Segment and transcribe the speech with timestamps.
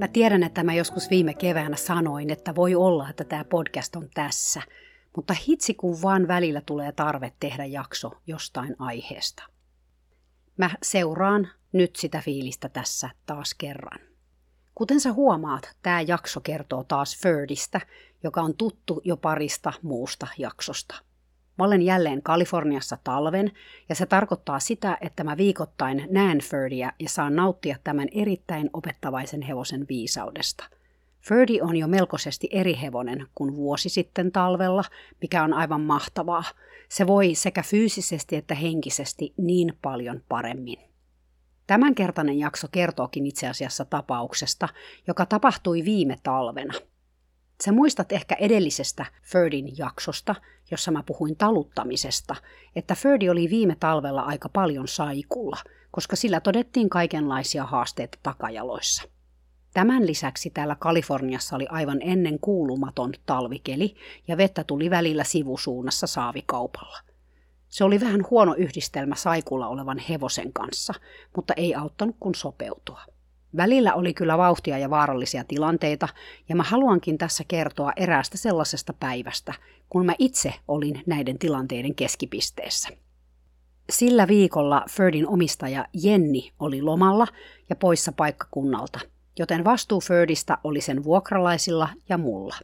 [0.00, 4.08] Mä tiedän, että mä joskus viime keväänä sanoin, että voi olla, että tämä podcast on
[4.14, 4.62] tässä,
[5.16, 9.42] mutta hitsi kun vaan välillä tulee tarve tehdä jakso jostain aiheesta.
[10.56, 13.98] Mä seuraan nyt sitä fiilistä tässä taas kerran.
[14.74, 17.80] Kuten sä huomaat, tämä jakso kertoo taas Ferdistä,
[18.22, 20.94] joka on tuttu jo parista muusta jaksosta–
[21.60, 23.52] Mä olen jälleen Kaliforniassa talven
[23.88, 29.42] ja se tarkoittaa sitä, että mä viikoittain näen Ferdiä ja saan nauttia tämän erittäin opettavaisen
[29.42, 30.64] hevosen viisaudesta.
[31.20, 34.84] Ferdi on jo melkoisesti eri hevonen kuin vuosi sitten talvella,
[35.22, 36.44] mikä on aivan mahtavaa.
[36.88, 40.78] Se voi sekä fyysisesti että henkisesti niin paljon paremmin.
[41.66, 44.68] Tämänkertainen jakso kertookin itse asiassa tapauksesta,
[45.06, 46.74] joka tapahtui viime talvena–
[47.64, 50.34] Sä muistat ehkä edellisestä Ferdin jaksosta,
[50.70, 52.36] jossa mä puhuin taluttamisesta,
[52.76, 55.56] että Ferdi oli viime talvella aika paljon saikulla,
[55.90, 59.02] koska sillä todettiin kaikenlaisia haasteita takajaloissa.
[59.74, 63.94] Tämän lisäksi täällä Kaliforniassa oli aivan ennen kuulumaton talvikeli
[64.28, 66.98] ja vettä tuli välillä sivusuunnassa saavikaupalla.
[67.68, 70.94] Se oli vähän huono yhdistelmä saikulla olevan hevosen kanssa,
[71.36, 73.00] mutta ei auttanut kun sopeutua.
[73.56, 76.08] Välillä oli kyllä vauhtia ja vaarallisia tilanteita,
[76.48, 79.54] ja mä haluankin tässä kertoa eräästä sellaisesta päivästä,
[79.88, 82.88] kun mä itse olin näiden tilanteiden keskipisteessä.
[83.90, 87.26] Sillä viikolla Ferdin omistaja Jenni oli lomalla
[87.70, 89.00] ja poissa paikkakunnalta,
[89.38, 92.56] joten vastuu Ferdistä oli sen vuokralaisilla ja mulla.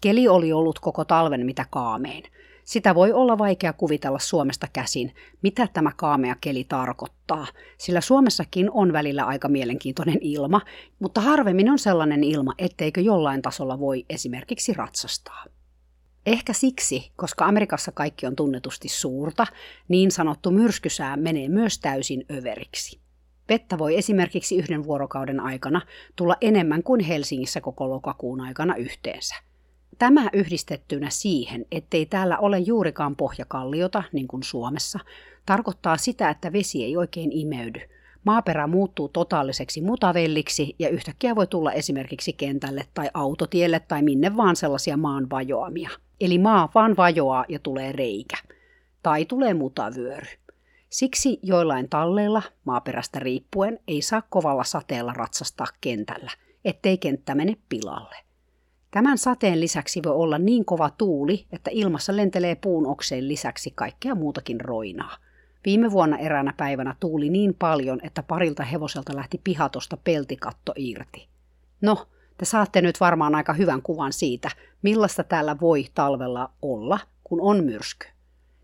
[0.00, 2.24] Keli oli ollut koko talven mitä kaamein–
[2.66, 7.46] sitä voi olla vaikea kuvitella Suomesta käsin, mitä tämä kaamea keli tarkoittaa,
[7.78, 10.60] sillä Suomessakin on välillä aika mielenkiintoinen ilma,
[10.98, 15.44] mutta harvemmin on sellainen ilma, etteikö jollain tasolla voi esimerkiksi ratsastaa.
[16.26, 19.46] Ehkä siksi, koska Amerikassa kaikki on tunnetusti suurta,
[19.88, 23.00] niin sanottu myrskysää menee myös täysin överiksi.
[23.48, 25.80] Vettä voi esimerkiksi yhden vuorokauden aikana
[26.16, 29.45] tulla enemmän kuin Helsingissä koko lokakuun aikana yhteensä.
[29.98, 34.98] Tämä yhdistettynä siihen, ettei täällä ole juurikaan pohjakalliota, niin kuin Suomessa,
[35.46, 37.80] tarkoittaa sitä, että vesi ei oikein imeydy.
[38.24, 44.56] Maaperä muuttuu totaaliseksi mutavelliksi ja yhtäkkiä voi tulla esimerkiksi kentälle tai autotielle tai minne vaan
[44.56, 45.90] sellaisia maan vajoamia.
[46.20, 48.36] Eli maa vaan vajoaa ja tulee reikä.
[49.02, 50.26] Tai tulee mutavyöry.
[50.90, 56.30] Siksi joillain talleilla, maaperästä riippuen, ei saa kovalla sateella ratsastaa kentällä,
[56.64, 58.25] ettei kenttä mene pilalle.
[58.96, 64.14] Tämän sateen lisäksi voi olla niin kova tuuli, että ilmassa lentelee puun okseen lisäksi kaikkea
[64.14, 65.16] muutakin roinaa.
[65.64, 71.28] Viime vuonna eräänä päivänä tuuli niin paljon, että parilta hevoselta lähti pihatosta peltikatto irti.
[71.80, 72.06] No,
[72.38, 74.50] te saatte nyt varmaan aika hyvän kuvan siitä,
[74.82, 78.06] millaista täällä voi talvella olla, kun on myrsky.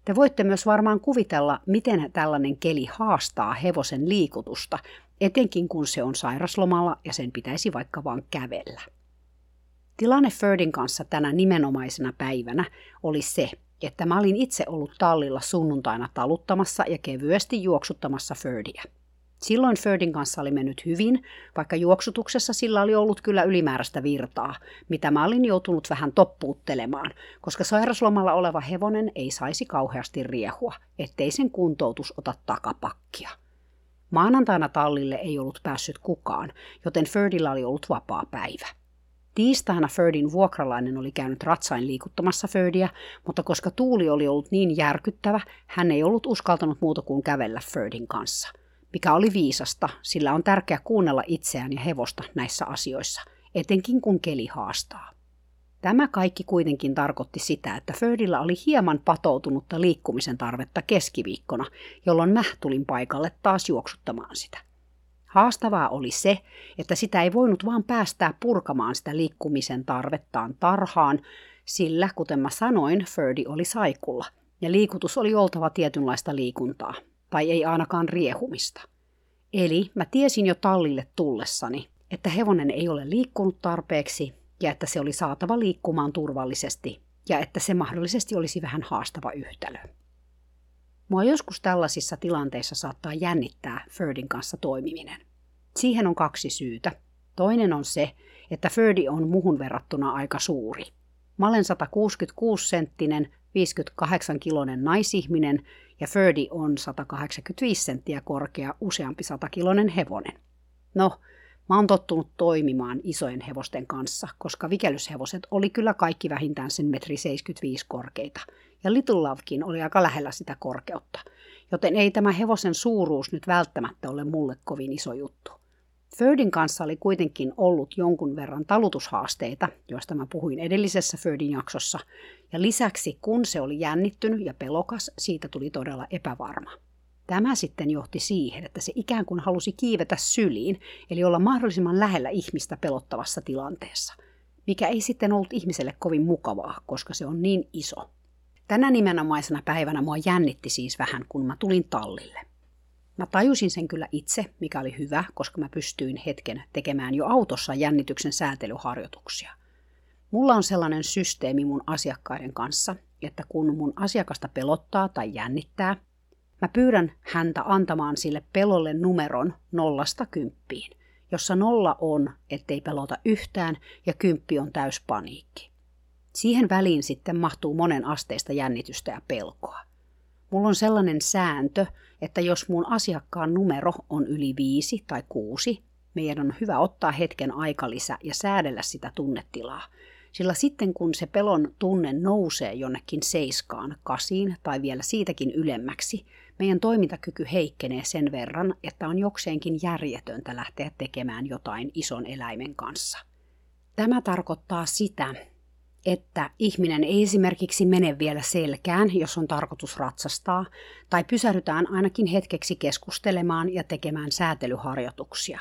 [0.05, 4.79] Te voitte myös varmaan kuvitella, miten tällainen keli haastaa hevosen liikutusta,
[5.21, 8.81] etenkin kun se on sairaslomalla ja sen pitäisi vaikka vaan kävellä.
[9.97, 12.65] Tilanne Ferdin kanssa tänä nimenomaisena päivänä
[13.03, 13.51] oli se,
[13.83, 18.83] että mä olin itse ollut tallilla sunnuntaina taluttamassa ja kevyesti juoksuttamassa Ferdia.
[19.43, 21.23] Silloin Ferdin kanssa oli mennyt hyvin,
[21.57, 24.55] vaikka juoksutuksessa sillä oli ollut kyllä ylimääräistä virtaa,
[24.89, 27.11] mitä mä olin joutunut vähän toppuuttelemaan,
[27.41, 33.31] koska sairaslomalla oleva hevonen ei saisi kauheasti riehua, ettei sen kuntoutus ota takapakkia.
[34.11, 36.53] Maanantaina tallille ei ollut päässyt kukaan,
[36.85, 38.82] joten Ferdillä oli ollut vapaa päivä.
[39.35, 42.89] Tiistaina Ferdin vuokralainen oli käynyt ratsain liikuttamassa Ferdia,
[43.27, 48.09] mutta koska tuuli oli ollut niin järkyttävä, hän ei ollut uskaltanut muuta kuin kävellä Ferdin
[48.09, 48.53] kanssa.
[48.93, 53.23] Mikä oli viisasta, sillä on tärkeää kuunnella itseään ja hevosta näissä asioissa,
[53.55, 55.11] etenkin kun keli haastaa.
[55.81, 61.65] Tämä kaikki kuitenkin tarkoitti sitä, että Ferdillä oli hieman patoutunutta liikkumisen tarvetta keskiviikkona,
[62.07, 64.59] jolloin mä tulin paikalle taas juoksuttamaan sitä.
[65.33, 66.39] Haastavaa oli se,
[66.79, 71.21] että sitä ei voinut vaan päästää purkamaan sitä liikkumisen tarvettaan tarhaan,
[71.65, 74.27] sillä, kuten mä sanoin, Ferdi oli saikulla,
[74.61, 76.95] ja liikutus oli oltava tietynlaista liikuntaa,
[77.31, 78.83] tai ei ainakaan riehumista.
[79.53, 85.01] Eli mä tiesin jo tallille tullessani, että hevonen ei ole liikkunut tarpeeksi ja että se
[85.01, 89.79] oli saatava liikkumaan turvallisesti ja että se mahdollisesti olisi vähän haastava yhtälö.
[91.13, 95.21] Mua joskus tällaisissa tilanteissa saattaa jännittää Ferdin kanssa toimiminen.
[95.77, 96.93] Siihen on kaksi syytä.
[97.37, 98.13] Toinen on se,
[98.51, 100.85] että Ferdi on muhun verrattuna aika suuri.
[101.37, 105.63] Mä olen 166 senttinen, 58 kilonen naisihminen
[106.01, 110.41] ja Ferdi on 185 senttiä korkea, useampi 100 kilonen hevonen.
[110.95, 111.21] No,
[111.69, 117.17] Mä oon tottunut toimimaan isojen hevosten kanssa, koska vikelyshevoset oli kyllä kaikki vähintään sen metri
[117.17, 118.41] 75 korkeita,
[118.85, 121.21] ja Little Lovekin oli aika lähellä sitä korkeutta,
[121.73, 125.53] joten ei tämä hevosen suuruus nyt välttämättä ole mulle kovin iso juttu.
[126.17, 131.99] Thirdin kanssa oli kuitenkin ollut jonkun verran talutushaasteita, joista mä puhuin edellisessä Thirdin jaksossa,
[132.53, 136.71] ja lisäksi kun se oli jännittynyt ja pelokas, siitä tuli todella epävarma.
[137.27, 140.81] Tämä sitten johti siihen, että se ikään kuin halusi kiivetä syliin,
[141.11, 144.15] eli olla mahdollisimman lähellä ihmistä pelottavassa tilanteessa,
[144.67, 148.11] mikä ei sitten ollut ihmiselle kovin mukavaa, koska se on niin iso.
[148.73, 152.41] Tänä nimenomaisena päivänä mua jännitti siis vähän, kun mä tulin tallille.
[153.17, 157.75] Mä tajusin sen kyllä itse, mikä oli hyvä, koska mä pystyin hetken tekemään jo autossa
[157.75, 159.53] jännityksen säätelyharjoituksia.
[160.31, 165.97] Mulla on sellainen systeemi mun asiakkaiden kanssa, että kun mun asiakasta pelottaa tai jännittää,
[166.63, 170.91] Mä pyydän häntä antamaan sille pelolle numeron nollasta kymppiin,
[171.33, 173.77] jossa nolla on, ettei pelota yhtään
[174.07, 175.72] ja kymppi on täys paniikki.
[176.35, 179.79] Siihen väliin sitten mahtuu monen asteista jännitystä ja pelkoa.
[180.51, 181.87] Mulla on sellainen sääntö,
[182.23, 185.83] että jos mun asiakkaan numero on yli viisi tai kuusi,
[186.15, 189.83] meidän on hyvä ottaa hetken aikalisä ja säädellä sitä tunnetilaa,
[190.33, 196.27] sillä sitten kun se pelon tunne nousee jonnekin seiskaan, kasiin tai vielä siitäkin ylemmäksi,
[196.59, 203.19] meidän toimintakyky heikkenee sen verran, että on jokseenkin järjetöntä lähteä tekemään jotain ison eläimen kanssa.
[203.97, 205.35] Tämä tarkoittaa sitä,
[206.07, 210.67] että ihminen ei esimerkiksi mene vielä selkään, jos on tarkoitus ratsastaa,
[211.11, 215.61] tai pysähdytään ainakin hetkeksi keskustelemaan ja tekemään säätelyharjoituksia.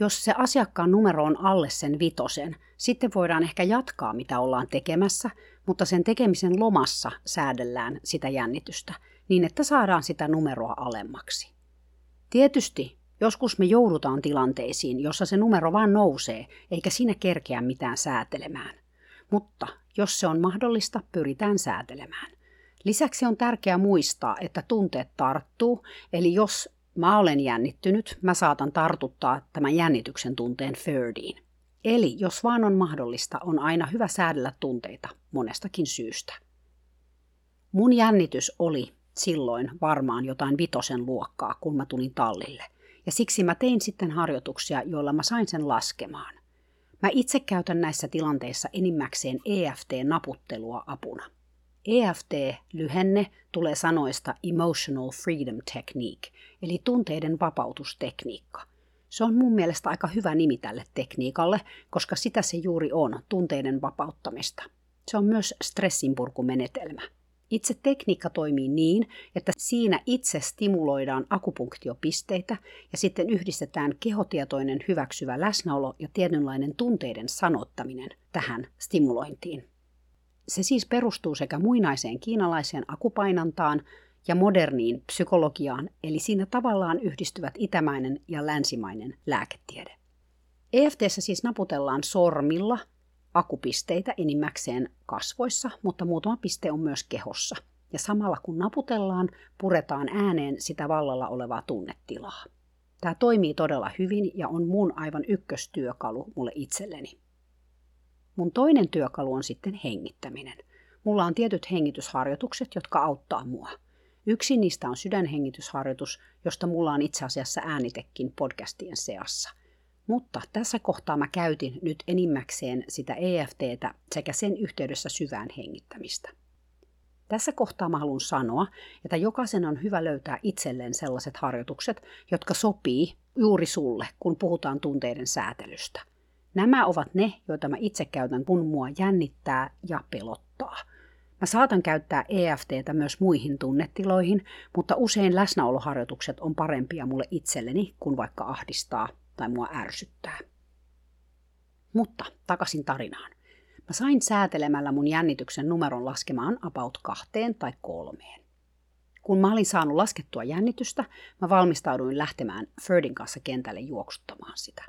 [0.00, 5.30] Jos se asiakkaan numero on alle sen vitosen, sitten voidaan ehkä jatkaa mitä ollaan tekemässä,
[5.66, 8.94] mutta sen tekemisen lomassa säädellään sitä jännitystä–
[9.30, 11.52] niin että saadaan sitä numeroa alemmaksi.
[12.30, 18.79] Tietysti joskus me joudutaan tilanteisiin, jossa se numero vaan nousee, eikä siinä kerkeä mitään säätelemään.
[19.30, 19.66] Mutta
[19.96, 22.32] jos se on mahdollista, pyritään säätelemään.
[22.84, 25.82] Lisäksi on tärkeää muistaa, että tunteet tarttuu,
[26.12, 31.44] eli jos mä olen jännittynyt, mä saatan tartuttaa tämän jännityksen tunteen thirdiin.
[31.84, 36.32] Eli jos vaan on mahdollista, on aina hyvä säädellä tunteita monestakin syystä.
[37.72, 42.64] Mun jännitys oli silloin varmaan jotain vitosen luokkaa, kun mä tulin tallille.
[43.06, 46.39] Ja siksi mä tein sitten harjoituksia, joilla mä sain sen laskemaan.
[47.02, 51.30] Mä itse käytän näissä tilanteissa enimmäkseen EFT-naputtelua apuna.
[51.84, 56.32] EFT-lyhenne tulee sanoista Emotional Freedom Technique,
[56.62, 58.62] eli tunteiden vapautustekniikka.
[59.08, 61.60] Se on mun mielestä aika hyvä nimi tälle tekniikalle,
[61.90, 64.62] koska sitä se juuri on, tunteiden vapauttamista.
[65.10, 67.02] Se on myös stressinpurkumenetelmä.
[67.50, 72.56] Itse tekniikka toimii niin, että siinä itse stimuloidaan akupunktiopisteitä
[72.92, 79.68] ja sitten yhdistetään kehotietoinen hyväksyvä läsnäolo ja tietynlainen tunteiden sanottaminen tähän stimulointiin.
[80.48, 83.82] Se siis perustuu sekä muinaiseen kiinalaiseen akupainantaan
[84.28, 89.96] ja moderniin psykologiaan, eli siinä tavallaan yhdistyvät itämainen ja länsimainen lääketiede.
[90.72, 92.78] EFTssä siis naputellaan sormilla
[93.34, 97.56] akupisteitä enimmäkseen kasvoissa, mutta muutama piste on myös kehossa.
[97.92, 102.44] Ja samalla kun naputellaan, puretaan ääneen sitä vallalla olevaa tunnetilaa.
[103.00, 107.18] Tämä toimii todella hyvin ja on mun aivan ykköstyökalu mulle itselleni.
[108.36, 110.58] Mun toinen työkalu on sitten hengittäminen.
[111.04, 113.70] Mulla on tietyt hengitysharjoitukset, jotka auttaa mua.
[114.26, 119.50] Yksi niistä on sydänhengitysharjoitus, josta mulla on itse asiassa äänitekin podcastien seassa.
[120.10, 126.30] Mutta tässä kohtaa mä käytin nyt enimmäkseen sitä EFTtä sekä sen yhteydessä syvään hengittämistä.
[127.28, 128.66] Tässä kohtaa mä haluan sanoa,
[129.04, 135.26] että jokaisen on hyvä löytää itselleen sellaiset harjoitukset, jotka sopii juuri sulle, kun puhutaan tunteiden
[135.26, 136.02] säätelystä.
[136.54, 140.76] Nämä ovat ne, joita mä itse käytän, kun mua jännittää ja pelottaa.
[141.40, 144.44] Mä saatan käyttää EFTtä myös muihin tunnetiloihin,
[144.76, 149.08] mutta usein läsnäoloharjoitukset on parempia mulle itselleni, kun vaikka ahdistaa
[149.40, 150.38] tai mua ärsyttää.
[151.92, 153.30] Mutta takaisin tarinaan.
[153.78, 158.40] Mä sain säätelemällä mun jännityksen numeron laskemaan about kahteen tai kolmeen.
[159.22, 161.04] Kun mä olin saanut laskettua jännitystä,
[161.40, 164.84] mä valmistauduin lähtemään Ferdin kanssa kentälle juoksuttamaan sitä.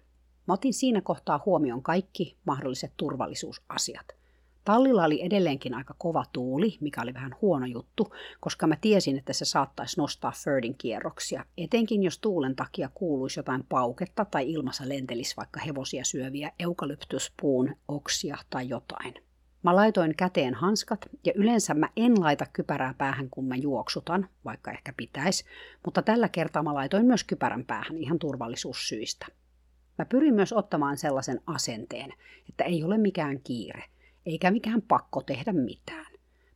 [0.47, 4.07] Mä otin siinä kohtaa huomioon kaikki mahdolliset turvallisuusasiat.
[4.65, 9.33] Tallilla oli edelleenkin aika kova tuuli, mikä oli vähän huono juttu, koska mä tiesin, että
[9.33, 15.37] se saattaisi nostaa Firdin kierroksia, etenkin jos tuulen takia kuuluisi jotain pauketta tai ilmassa lentelisi
[15.37, 19.13] vaikka hevosia syöviä eukalyptuspuun oksia tai jotain.
[19.63, 24.71] Mä laitoin käteen hanskat ja yleensä mä en laita kypärää päähän, kun mä juoksutan, vaikka
[24.71, 25.45] ehkä pitäisi,
[25.85, 29.25] mutta tällä kertaa mä laitoin myös kypärän päähän ihan turvallisuussyistä.
[29.97, 32.13] Mä pyrin myös ottamaan sellaisen asenteen,
[32.49, 33.83] että ei ole mikään kiire,
[34.25, 36.11] eikä mikään pakko tehdä mitään.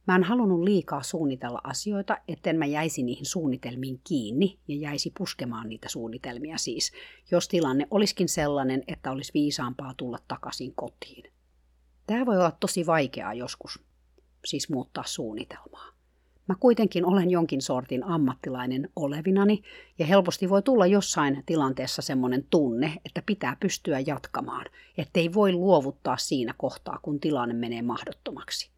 [0.07, 5.69] Mä en halunnut liikaa suunnitella asioita, etten mä jäisi niihin suunnitelmiin kiinni ja jäisi puskemaan
[5.69, 6.91] niitä suunnitelmia siis,
[7.31, 11.31] jos tilanne olisikin sellainen, että olisi viisaampaa tulla takaisin kotiin.
[12.07, 13.83] Tämä voi olla tosi vaikeaa joskus,
[14.45, 15.94] siis muuttaa suunnitelmaa.
[16.47, 19.61] Mä kuitenkin olen jonkin sortin ammattilainen olevinani
[19.99, 24.65] ja helposti voi tulla jossain tilanteessa semmoinen tunne, että pitää pystyä jatkamaan,
[24.97, 28.69] ettei voi luovuttaa siinä kohtaa, kun tilanne menee mahdottomaksi.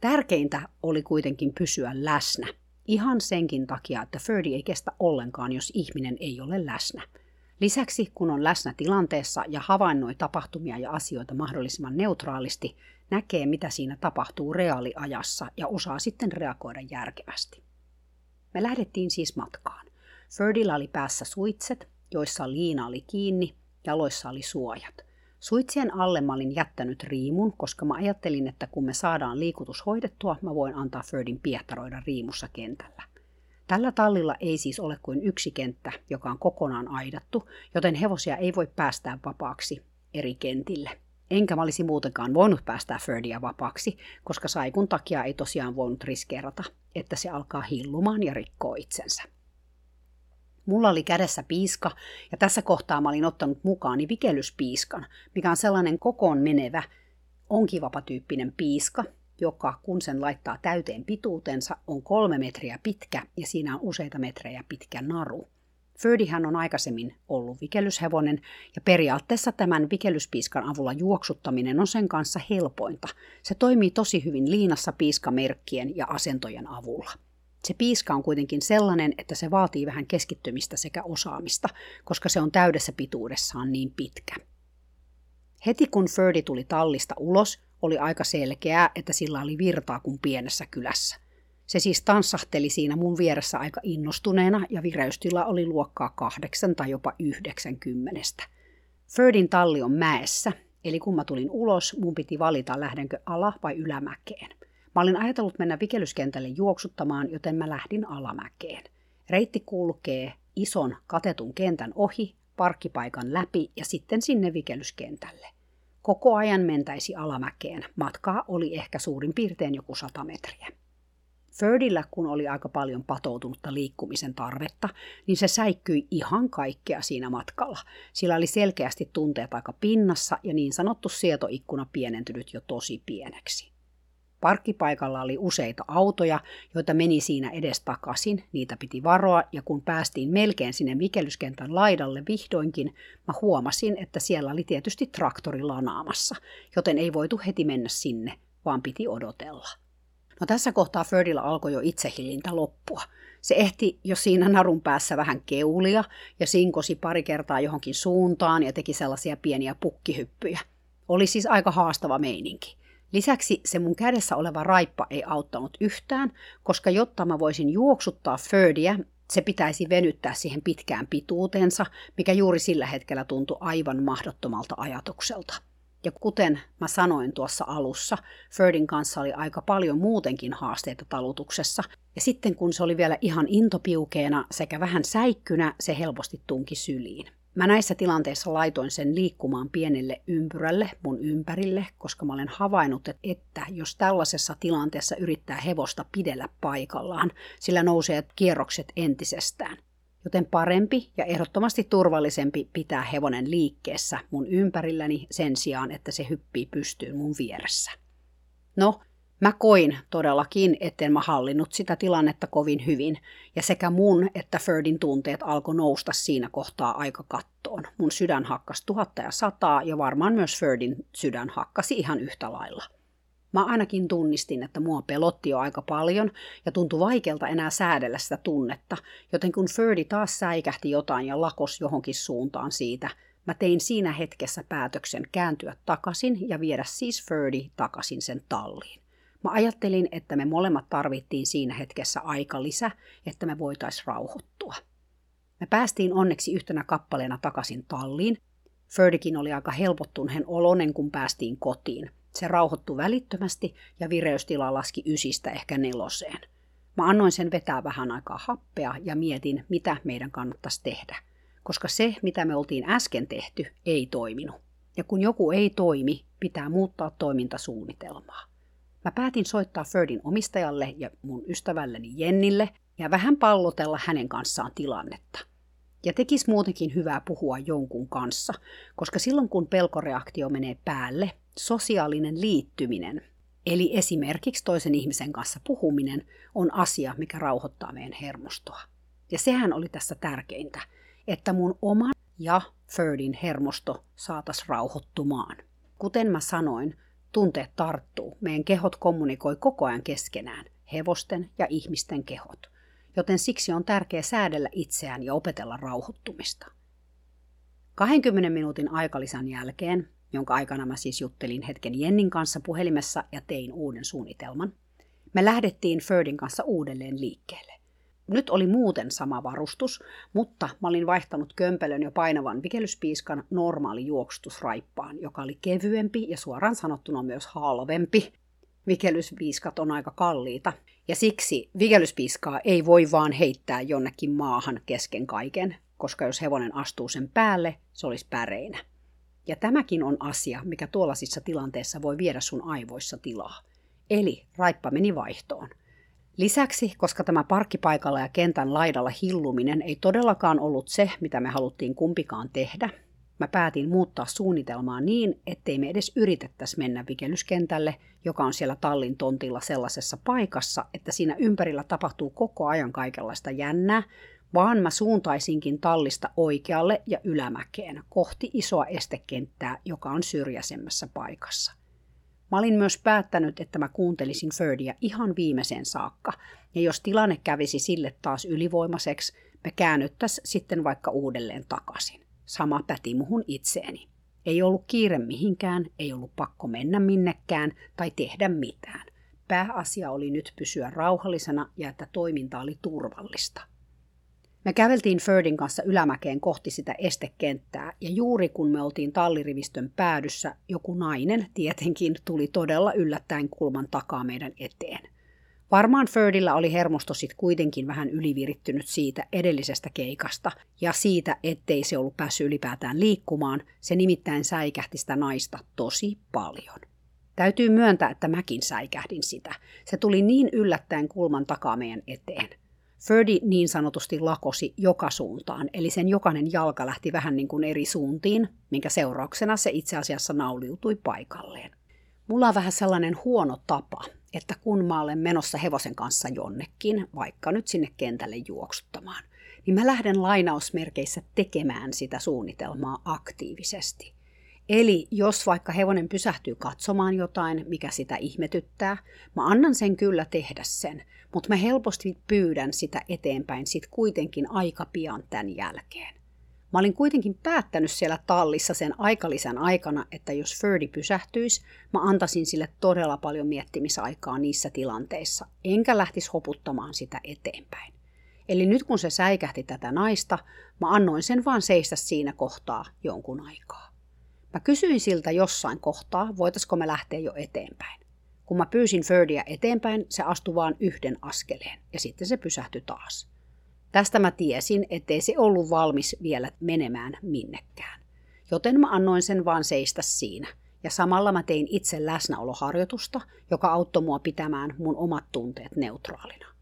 [0.00, 2.46] Tärkeintä oli kuitenkin pysyä läsnä,
[2.86, 7.02] ihan senkin takia, että Ferdi ei kestä ollenkaan, jos ihminen ei ole läsnä–
[7.60, 12.76] Lisäksi, kun on läsnä tilanteessa ja havainnoi tapahtumia ja asioita mahdollisimman neutraalisti,
[13.14, 17.62] näkee, mitä siinä tapahtuu reaaliajassa ja osaa sitten reagoida järkevästi.
[18.54, 19.86] Me lähdettiin siis matkaan.
[20.36, 23.54] Ferdillä oli päässä suitset, joissa liina oli kiinni,
[23.86, 24.94] jaloissa oli suojat.
[25.40, 30.36] Suitsien alle mä olin jättänyt riimun, koska mä ajattelin, että kun me saadaan liikutus hoidettua,
[30.42, 33.02] mä voin antaa Ferdin piehtaroida riimussa kentällä.
[33.66, 38.52] Tällä tallilla ei siis ole kuin yksi kenttä, joka on kokonaan aidattu, joten hevosia ei
[38.56, 39.82] voi päästää vapaaksi
[40.14, 41.03] eri kentille.
[41.30, 46.64] Enkä mä olisi muutenkaan voinut päästää Ferdia vapaaksi, koska saikun takia ei tosiaan voinut riskeerata,
[46.94, 49.22] että se alkaa hillumaan ja rikkoo itsensä.
[50.66, 51.90] Mulla oli kädessä piiska,
[52.32, 56.82] ja tässä kohtaa mä olin ottanut mukaani vikelyspiiskan, mikä on sellainen kokoon menevä,
[57.50, 59.04] onkivapatyyppinen piiska,
[59.40, 64.64] joka kun sen laittaa täyteen pituutensa on kolme metriä pitkä ja siinä on useita metrejä
[64.68, 65.48] pitkä naru.
[66.04, 68.40] Ferdihän on aikaisemmin ollut vikelyshevonen
[68.76, 73.08] ja periaatteessa tämän vikelyspiiskan avulla juoksuttaminen on sen kanssa helpointa.
[73.42, 77.10] Se toimii tosi hyvin liinassa piiskamerkkien ja asentojen avulla.
[77.64, 81.68] Se piiska on kuitenkin sellainen, että se vaatii vähän keskittymistä sekä osaamista,
[82.04, 84.34] koska se on täydessä pituudessaan niin pitkä.
[85.66, 90.66] Heti kun Ferdi tuli tallista ulos, oli aika selkeää, että sillä oli virtaa kuin pienessä
[90.70, 91.23] kylässä.
[91.66, 97.12] Se siis tanssahteli siinä mun vieressä aika innostuneena ja vireystila oli luokkaa kahdeksan tai jopa
[97.18, 98.44] yhdeksänkymmenestä.
[99.16, 100.52] Ferdin talli on mäessä,
[100.84, 104.50] eli kun mä tulin ulos, mun piti valita lähdenkö ala- vai ylämäkeen.
[104.94, 108.84] Mä olin ajatellut mennä vikelyskentälle juoksuttamaan, joten mä lähdin alamäkeen.
[109.30, 115.46] Reitti kulkee ison katetun kentän ohi, parkkipaikan läpi ja sitten sinne vikelyskentälle.
[116.02, 117.84] Koko ajan mentäisi alamäkeen.
[117.96, 120.68] Matkaa oli ehkä suurin piirtein joku 100 metriä.
[121.58, 124.88] Ferdillä, kun oli aika paljon patoutunutta liikkumisen tarvetta,
[125.26, 127.78] niin se säikkyi ihan kaikkea siinä matkalla.
[128.12, 133.72] Sillä oli selkeästi tunteet aika pinnassa ja niin sanottu sietoikkuna pienentynyt jo tosi pieneksi.
[134.40, 136.40] Parkkipaikalla oli useita autoja,
[136.74, 142.22] joita meni siinä edes takaisin, niitä piti varoa, ja kun päästiin melkein sinne vikelyskentän laidalle
[142.28, 142.94] vihdoinkin,
[143.28, 146.34] mä huomasin, että siellä oli tietysti traktori lanaamassa,
[146.76, 149.83] joten ei voitu heti mennä sinne, vaan piti odotella.
[150.40, 153.02] No tässä kohtaa Ferdillä alkoi jo itsehillintä loppua.
[153.40, 156.04] Se ehti jo siinä narun päässä vähän keulia
[156.40, 160.60] ja sinkosi pari kertaa johonkin suuntaan ja teki sellaisia pieniä pukkihyppyjä.
[161.08, 162.76] Oli siis aika haastava meininki.
[163.12, 168.98] Lisäksi se mun kädessä oleva raippa ei auttanut yhtään, koska jotta mä voisin juoksuttaa Ferdiä,
[169.32, 171.86] se pitäisi venyttää siihen pitkään pituutensa,
[172.16, 175.54] mikä juuri sillä hetkellä tuntui aivan mahdottomalta ajatukselta.
[176.04, 178.18] Ja kuten mä sanoin tuossa alussa,
[178.50, 181.82] Ferdin kanssa oli aika paljon muutenkin haasteita talutuksessa,
[182.14, 187.26] ja sitten kun se oli vielä ihan intopiukeena sekä vähän säikkynä, se helposti tunki syliin.
[187.54, 193.66] Mä näissä tilanteissa laitoin sen liikkumaan pienelle ympyrälle mun ympärille, koska mä olen havainnut, että
[193.70, 197.30] jos tällaisessa tilanteessa yrittää hevosta pidellä paikallaan,
[197.60, 199.76] sillä nousee kierrokset entisestään.
[200.24, 206.66] Joten parempi ja ehdottomasti turvallisempi pitää hevonen liikkeessä mun ympärilläni sen sijaan, että se hyppii
[206.66, 207.90] pystyyn mun vieressä.
[208.76, 209.00] No,
[209.40, 213.18] Mä koin todellakin, etten mä hallinnut sitä tilannetta kovin hyvin,
[213.56, 217.82] ja sekä mun että Ferdin tunteet alkoi nousta siinä kohtaa aika kattoon.
[217.98, 222.84] Mun sydän hakkas tuhatta ja sataa, ja varmaan myös Ferdin sydän hakkasi ihan yhtä lailla.
[223.54, 226.30] Mä ainakin tunnistin, että mua pelotti jo aika paljon
[226.66, 228.96] ja tuntui vaikealta enää säädellä sitä tunnetta,
[229.32, 233.10] joten kun Ferdi taas säikähti jotain ja lakos johonkin suuntaan siitä,
[233.46, 239.00] Mä tein siinä hetkessä päätöksen kääntyä takaisin ja viedä siis Ferdi takaisin sen talliin.
[239.44, 242.90] Mä ajattelin, että me molemmat tarvittiin siinä hetkessä aika lisä,
[243.26, 244.74] että me voitais rauhoittua.
[245.60, 248.38] Me päästiin onneksi yhtenä kappaleena takaisin talliin.
[248.96, 252.10] Ferdikin oli aika helpottuneen olonen, kun päästiin kotiin.
[252.34, 256.38] Se rauhoittui välittömästi ja vireystila laski ysistä ehkä neloseen.
[256.96, 261.16] Mä annoin sen vetää vähän aikaa happea ja mietin, mitä meidän kannattaisi tehdä.
[261.62, 264.56] Koska se, mitä me oltiin äsken tehty, ei toiminut.
[264.96, 268.44] Ja kun joku ei toimi, pitää muuttaa toimintasuunnitelmaa.
[269.04, 275.38] Mä päätin soittaa Ferdin omistajalle ja mun ystävälleni Jennille ja vähän pallotella hänen kanssaan tilannetta.
[276.04, 278.52] Ja tekis muutenkin hyvää puhua jonkun kanssa,
[278.96, 283.22] koska silloin kun pelkoreaktio menee päälle, sosiaalinen liittyminen,
[283.66, 288.80] eli esimerkiksi toisen ihmisen kanssa puhuminen, on asia, mikä rauhoittaa meidän hermostoa.
[289.30, 290.80] Ja sehän oli tässä tärkeintä,
[291.28, 295.56] että mun oman ja Ferdin hermosto saatas rauhoittumaan.
[295.98, 296.98] Kuten mä sanoin,
[297.32, 298.38] tunteet tarttuu.
[298.40, 302.70] Meidän kehot kommunikoi koko ajan keskenään, hevosten ja ihmisten kehot.
[303.16, 306.66] Joten siksi on tärkeää säädellä itseään ja opetella rauhoittumista.
[307.94, 313.72] 20 minuutin aikalisän jälkeen, jonka aikana mä siis juttelin hetken Jennin kanssa puhelimessa ja tein
[313.72, 314.72] uuden suunnitelman,
[315.32, 317.72] me lähdettiin Ferdin kanssa uudelleen liikkeelle.
[318.26, 325.20] Nyt oli muuten sama varustus, mutta mä olin vaihtanut kömpelön jo painavan vikelyspiiskan normaali juoksutusraippaan,
[325.20, 328.32] joka oli kevyempi ja suoraan sanottuna myös halvempi.
[328.86, 330.72] Vikelyspiiskat on aika kalliita,
[331.08, 337.08] ja siksi vikelyspiiskaa ei voi vaan heittää jonnekin maahan kesken kaiken, koska jos hevonen astuu
[337.08, 338.78] sen päälle, se olisi päreinä.
[339.46, 343.60] Ja tämäkin on asia, mikä tuollaisissa tilanteissa voi viedä sun aivoissa tilaa.
[344.10, 345.68] Eli raippa meni vaihtoon–
[346.36, 351.94] Lisäksi, koska tämä parkkipaikalla ja kentän laidalla hilluminen ei todellakaan ollut se, mitä me haluttiin
[351.94, 352.90] kumpikaan tehdä,
[353.38, 359.16] mä päätin muuttaa suunnitelmaa niin, ettei me edes yritettäisi mennä vikelyskentälle, joka on siellä tallin
[359.16, 364.02] tontilla sellaisessa paikassa, että siinä ympärillä tapahtuu koko ajan kaikenlaista jännää,
[364.54, 371.72] vaan mä suuntaisinkin tallista oikealle ja ylämäkeen kohti isoa estekenttää, joka on syrjäisemmässä paikassa–
[372.54, 376.32] Mä olin myös päättänyt, että mä kuuntelisin Ferdia ihan viimeiseen saakka,
[376.74, 379.32] ja jos tilanne kävisi sille taas ylivoimaiseksi,
[379.64, 382.26] me käännyttäis sitten vaikka uudelleen takaisin.
[382.46, 384.08] Sama päti muhun itseeni.
[384.46, 389.06] Ei ollut kiire mihinkään, ei ollut pakko mennä minnekään tai tehdä mitään.
[389.48, 393.62] Pääasia oli nyt pysyä rauhallisena ja että toiminta oli turvallista.
[394.64, 400.54] Me käveltiin Ferdin kanssa ylämäkeen kohti sitä estekenttää, ja juuri kun me oltiin tallirivistön päädyssä,
[400.68, 405.08] joku nainen tietenkin tuli todella yllättäen kulman takaa meidän eteen.
[405.70, 410.50] Varmaan Ferdillä oli hermosto sit kuitenkin vähän ylivirittynyt siitä edellisestä keikasta
[410.80, 416.78] ja siitä, ettei se ollut päässyt ylipäätään liikkumaan, se nimittäin säikähti sitä naista tosi paljon.
[417.36, 419.54] Täytyy myöntää, että mäkin säikähdin sitä.
[419.84, 422.63] Se tuli niin yllättäen kulman takaa meidän eteen.
[423.06, 427.84] Ferdi niin sanotusti lakosi joka suuntaan, eli sen jokainen jalka lähti vähän niin kuin eri
[427.84, 431.70] suuntiin, minkä seurauksena se itse asiassa nauliutui paikalleen.
[432.26, 437.52] Mulla on vähän sellainen huono tapa, että kun mä olen menossa hevosen kanssa jonnekin, vaikka
[437.52, 439.24] nyt sinne kentälle juoksuttamaan,
[439.66, 444.14] niin mä lähden lainausmerkeissä tekemään sitä suunnitelmaa aktiivisesti.
[444.68, 448.96] Eli jos vaikka hevonen pysähtyy katsomaan jotain, mikä sitä ihmetyttää,
[449.36, 451.02] mä annan sen kyllä tehdä sen,
[451.34, 456.14] mutta mä helposti pyydän sitä eteenpäin sit kuitenkin aika pian tämän jälkeen.
[456.72, 462.46] Mä olin kuitenkin päättänyt siellä tallissa sen aikalisän aikana, että jos Ferdi pysähtyisi, mä antaisin
[462.46, 467.94] sille todella paljon miettimisaikaa niissä tilanteissa, enkä lähtisi hoputtamaan sitä eteenpäin.
[468.48, 470.38] Eli nyt kun se säikähti tätä naista,
[470.80, 473.83] mä annoin sen vaan seistä siinä kohtaa jonkun aikaa.
[474.54, 478.00] Mä kysyin siltä jossain kohtaa, voitaisiko me lähteä jo eteenpäin.
[478.46, 483.28] Kun mä pyysin Ferdia eteenpäin, se astui vain yhden askeleen ja sitten se pysähtyi taas.
[483.92, 488.00] Tästä mä tiesin, ettei se ollut valmis vielä menemään minnekään.
[488.50, 490.48] Joten mä annoin sen vaan seistä siinä.
[490.84, 496.53] Ja samalla mä tein itse läsnäoloharjoitusta, joka auttoi mua pitämään mun omat tunteet neutraalina.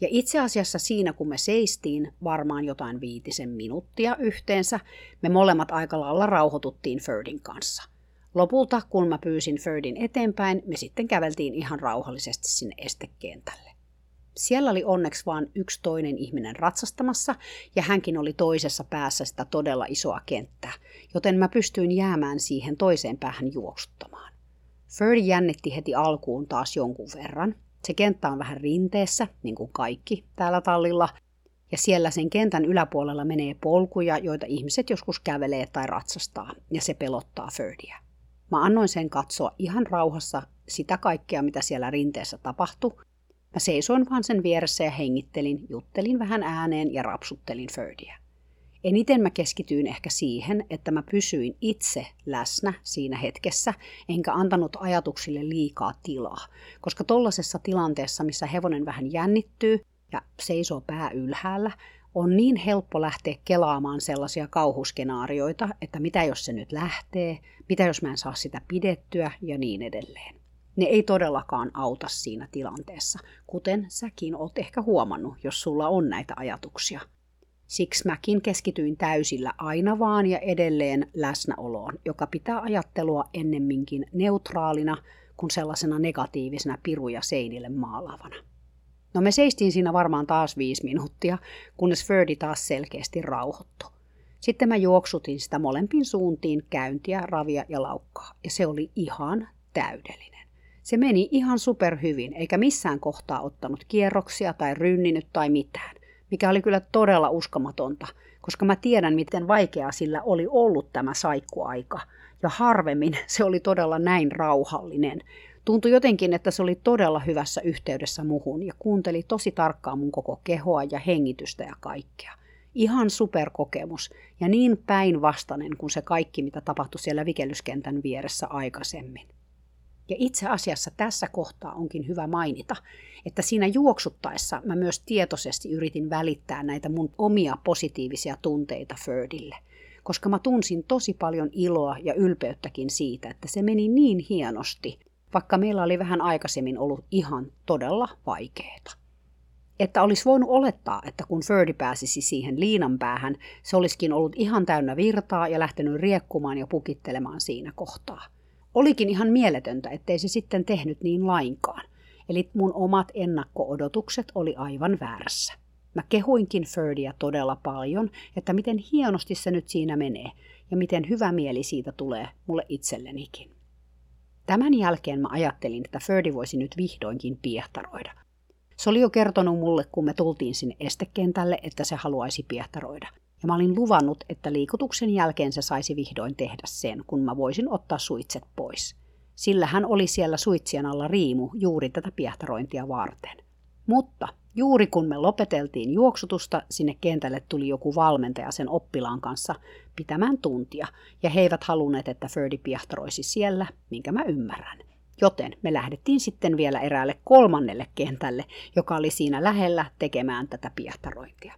[0.00, 4.80] Ja itse asiassa siinä, kun me seistiin varmaan jotain viitisen minuuttia yhteensä,
[5.22, 7.82] me molemmat aika lailla rauhoituttiin Ferdin kanssa.
[8.34, 13.70] Lopulta, kun mä pyysin Ferdin eteenpäin, me sitten käveltiin ihan rauhallisesti sinne estekentälle.
[14.36, 17.34] Siellä oli onneksi vain yksi toinen ihminen ratsastamassa,
[17.76, 20.72] ja hänkin oli toisessa päässä sitä todella isoa kenttää,
[21.14, 24.32] joten mä pystyin jäämään siihen toiseen päähän juoksuttamaan.
[24.98, 30.24] Ferdi jännitti heti alkuun taas jonkun verran, se kenttä on vähän rinteessä, niin kuin kaikki
[30.36, 31.08] täällä tallilla,
[31.72, 36.94] Ja siellä sen kentän yläpuolella menee polkuja, joita ihmiset joskus kävelee tai ratsastaa, ja se
[36.94, 37.96] pelottaa Ferdia.
[38.50, 42.92] Mä annoin sen katsoa ihan rauhassa sitä kaikkea, mitä siellä rinteessä tapahtui.
[43.54, 48.14] Mä seisoin vaan sen vieressä ja hengittelin, juttelin vähän ääneen ja rapsuttelin Ferdia.
[48.84, 53.74] Eniten mä keskityin ehkä siihen, että mä pysyin itse läsnä siinä hetkessä,
[54.08, 56.46] enkä antanut ajatuksille liikaa tilaa.
[56.80, 59.80] Koska tollaisessa tilanteessa, missä hevonen vähän jännittyy
[60.12, 61.70] ja seisoo pää ylhäällä,
[62.14, 67.38] on niin helppo lähteä kelaamaan sellaisia kauhuskenaarioita, että mitä jos se nyt lähtee,
[67.68, 70.34] mitä jos mä en saa sitä pidettyä ja niin edelleen.
[70.76, 76.34] Ne ei todellakaan auta siinä tilanteessa, kuten säkin oot ehkä huomannut, jos sulla on näitä
[76.36, 77.00] ajatuksia.
[77.68, 84.96] Siksi mäkin keskityin täysillä aina vaan ja edelleen läsnäoloon, joka pitää ajattelua ennemminkin neutraalina
[85.36, 88.36] kuin sellaisena negatiivisena piruja seinille maalavana.
[89.14, 91.38] No me seistiin siinä varmaan taas viisi minuuttia,
[91.76, 93.90] kunnes Ferdi taas selkeästi rauhoittui.
[94.40, 100.48] Sitten mä juoksutin sitä molempiin suuntiin käyntiä, ravia ja laukkaa, ja se oli ihan täydellinen.
[100.82, 105.96] Se meni ihan superhyvin, eikä missään kohtaa ottanut kierroksia tai rynninyt tai mitään,
[106.30, 108.06] mikä oli kyllä todella uskomatonta,
[108.40, 112.00] koska mä tiedän, miten vaikeaa sillä oli ollut tämä saikkuaika,
[112.42, 115.22] ja harvemmin se oli todella näin rauhallinen,
[115.68, 120.40] Tuntui jotenkin, että se oli todella hyvässä yhteydessä muhun ja kuunteli tosi tarkkaan mun koko
[120.44, 122.32] kehoa ja hengitystä ja kaikkea.
[122.74, 124.10] Ihan superkokemus
[124.40, 129.28] ja niin päinvastainen kuin se kaikki, mitä tapahtui siellä vikellyskentän vieressä aikaisemmin.
[130.08, 132.76] Ja itse asiassa tässä kohtaa onkin hyvä mainita,
[133.26, 139.56] että siinä juoksuttaessa mä myös tietoisesti yritin välittää näitä mun omia positiivisia tunteita Ferdille,
[140.02, 144.98] koska mä tunsin tosi paljon iloa ja ylpeyttäkin siitä, että se meni niin hienosti,
[145.34, 148.96] vaikka meillä oli vähän aikaisemmin ollut ihan todella vaikeeta.
[149.80, 154.66] Että olisi voinut olettaa, että kun Ferdi pääsisi siihen liinan päähän, se olisikin ollut ihan
[154.66, 158.37] täynnä virtaa ja lähtenyt riekkumaan ja pukittelemaan siinä kohtaa.
[158.74, 161.84] Olikin ihan mieletöntä, ettei se sitten tehnyt niin lainkaan.
[162.28, 165.52] Eli mun omat ennakko-odotukset oli aivan väärässä.
[165.94, 170.30] Mä kehuinkin Ferdia todella paljon, että miten hienosti se nyt siinä menee
[170.70, 173.50] ja miten hyvä mieli siitä tulee mulle itsellenikin.
[174.46, 178.14] Tämän jälkeen mä ajattelin, että Ferdi voisi nyt vihdoinkin piehtaroida.
[178.76, 183.08] Se oli jo kertonut mulle, kun me tultiin sinne estekentälle, että se haluaisi piehtaroida.
[183.42, 187.72] Ja mä olin luvannut, että liikutuksen jälkeen se saisi vihdoin tehdä sen, kun mä voisin
[187.72, 188.96] ottaa suitset pois.
[189.34, 193.36] Sillä hän oli siellä suitsien alla riimu juuri tätä piehtarointia varten.
[193.86, 199.54] Mutta Juuri kun me lopeteltiin juoksutusta, sinne kentälle tuli joku valmentaja sen oppilaan kanssa
[199.96, 200.86] pitämään tuntia,
[201.22, 204.78] ja he eivät halunneet, että Ferdi piahtaroisi siellä, minkä mä ymmärrän.
[205.20, 208.44] Joten me lähdettiin sitten vielä eräälle kolmannelle kentälle,
[208.76, 211.54] joka oli siinä lähellä tekemään tätä piahtarointia.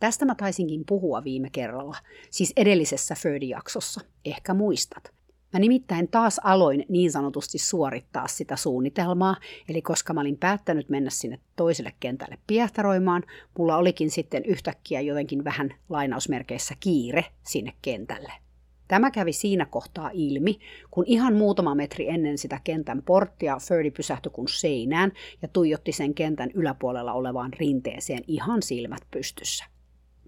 [0.00, 1.96] Tästä mä taisinkin puhua viime kerralla,
[2.30, 5.12] siis edellisessä Ferdi-jaksossa, ehkä muistat.
[5.52, 9.36] Mä nimittäin taas aloin niin sanotusti suorittaa sitä suunnitelmaa,
[9.68, 13.22] eli koska mä olin päättänyt mennä sinne toiselle kentälle piehtaroimaan,
[13.58, 18.32] mulla olikin sitten yhtäkkiä jotenkin vähän lainausmerkeissä kiire sinne kentälle.
[18.88, 20.58] Tämä kävi siinä kohtaa ilmi,
[20.90, 26.14] kun ihan muutama metri ennen sitä kentän porttia Ferdi pysähtyi kun seinään ja tuijotti sen
[26.14, 29.64] kentän yläpuolella olevaan rinteeseen ihan silmät pystyssä.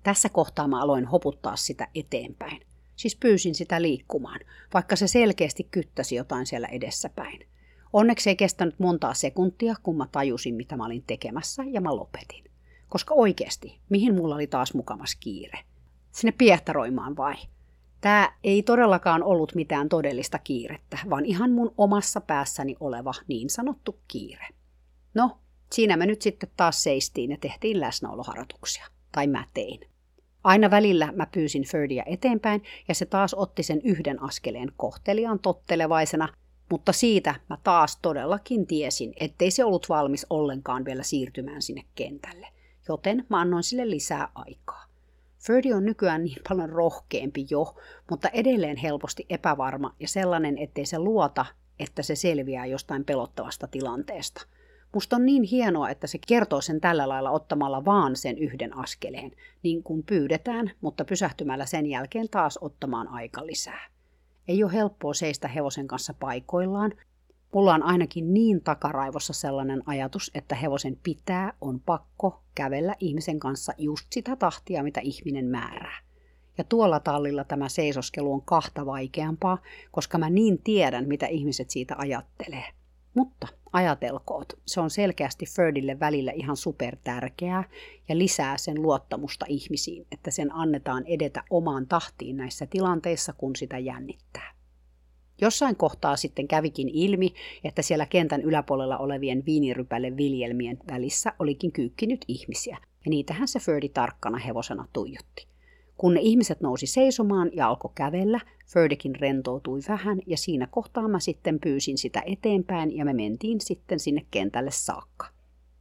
[0.02, 2.60] Tässä kohtaa mä aloin hoputtaa sitä eteenpäin.
[2.96, 4.40] Siis pyysin sitä liikkumaan,
[4.74, 7.48] vaikka se selkeästi kyttäsi jotain siellä edessäpäin.
[7.92, 12.44] Onneksi ei kestänyt montaa sekuntia, kun mä tajusin, mitä mä olin tekemässä, ja mä lopetin.
[12.88, 15.58] Koska oikeasti, mihin mulla oli taas mukamas kiire?
[16.12, 17.34] Sinne piehtaroimaan vai?
[18.00, 24.00] Tämä ei todellakaan ollut mitään todellista kiirettä, vaan ihan mun omassa päässäni oleva niin sanottu
[24.08, 24.48] kiire.
[25.14, 25.38] No,
[25.72, 28.86] siinä me nyt sitten taas seistiin ja tehtiin läsnäoloharjoituksia.
[29.12, 29.91] Tai mä tein.
[30.44, 36.28] Aina välillä mä pyysin Ferdia eteenpäin ja se taas otti sen yhden askeleen kohteliaan tottelevaisena,
[36.70, 42.48] mutta siitä mä taas todellakin tiesin, ettei se ollut valmis ollenkaan vielä siirtymään sinne kentälle,
[42.88, 44.84] joten mä annoin sille lisää aikaa.
[45.38, 47.74] Ferdi on nykyään niin paljon rohkeampi jo,
[48.10, 51.46] mutta edelleen helposti epävarma ja sellainen, ettei se luota,
[51.78, 54.46] että se selviää jostain pelottavasta tilanteesta–
[54.94, 59.32] Musta on niin hienoa, että se kertoo sen tällä lailla ottamalla vaan sen yhden askeleen,
[59.62, 63.88] niin kuin pyydetään, mutta pysähtymällä sen jälkeen taas ottamaan aika lisää.
[64.48, 66.92] Ei ole helppoa seistä hevosen kanssa paikoillaan.
[67.54, 73.72] Mulla on ainakin niin takaraivossa sellainen ajatus, että hevosen pitää, on pakko kävellä ihmisen kanssa
[73.78, 75.98] just sitä tahtia, mitä ihminen määrää.
[76.58, 79.58] Ja tuolla tallilla tämä seisoskelu on kahta vaikeampaa,
[79.90, 82.81] koska mä niin tiedän, mitä ihmiset siitä ajattelee.
[83.14, 87.64] Mutta ajatelkoot, se on selkeästi Ferdille välillä ihan super tärkeää
[88.08, 93.78] ja lisää sen luottamusta ihmisiin, että sen annetaan edetä omaan tahtiin näissä tilanteissa, kun sitä
[93.78, 94.52] jännittää.
[95.40, 102.24] Jossain kohtaa sitten kävikin ilmi, että siellä kentän yläpuolella olevien viinirypälle viljelmien välissä olikin kyykkinyt
[102.28, 105.51] ihmisiä, ja niitähän se Ferdi tarkkana hevosena tuijotti.
[106.02, 111.60] Kun ihmiset nousi seisomaan ja alkoi kävellä, Ferdikin rentoutui vähän ja siinä kohtaa mä sitten
[111.60, 115.26] pyysin sitä eteenpäin ja me mentiin sitten sinne kentälle saakka.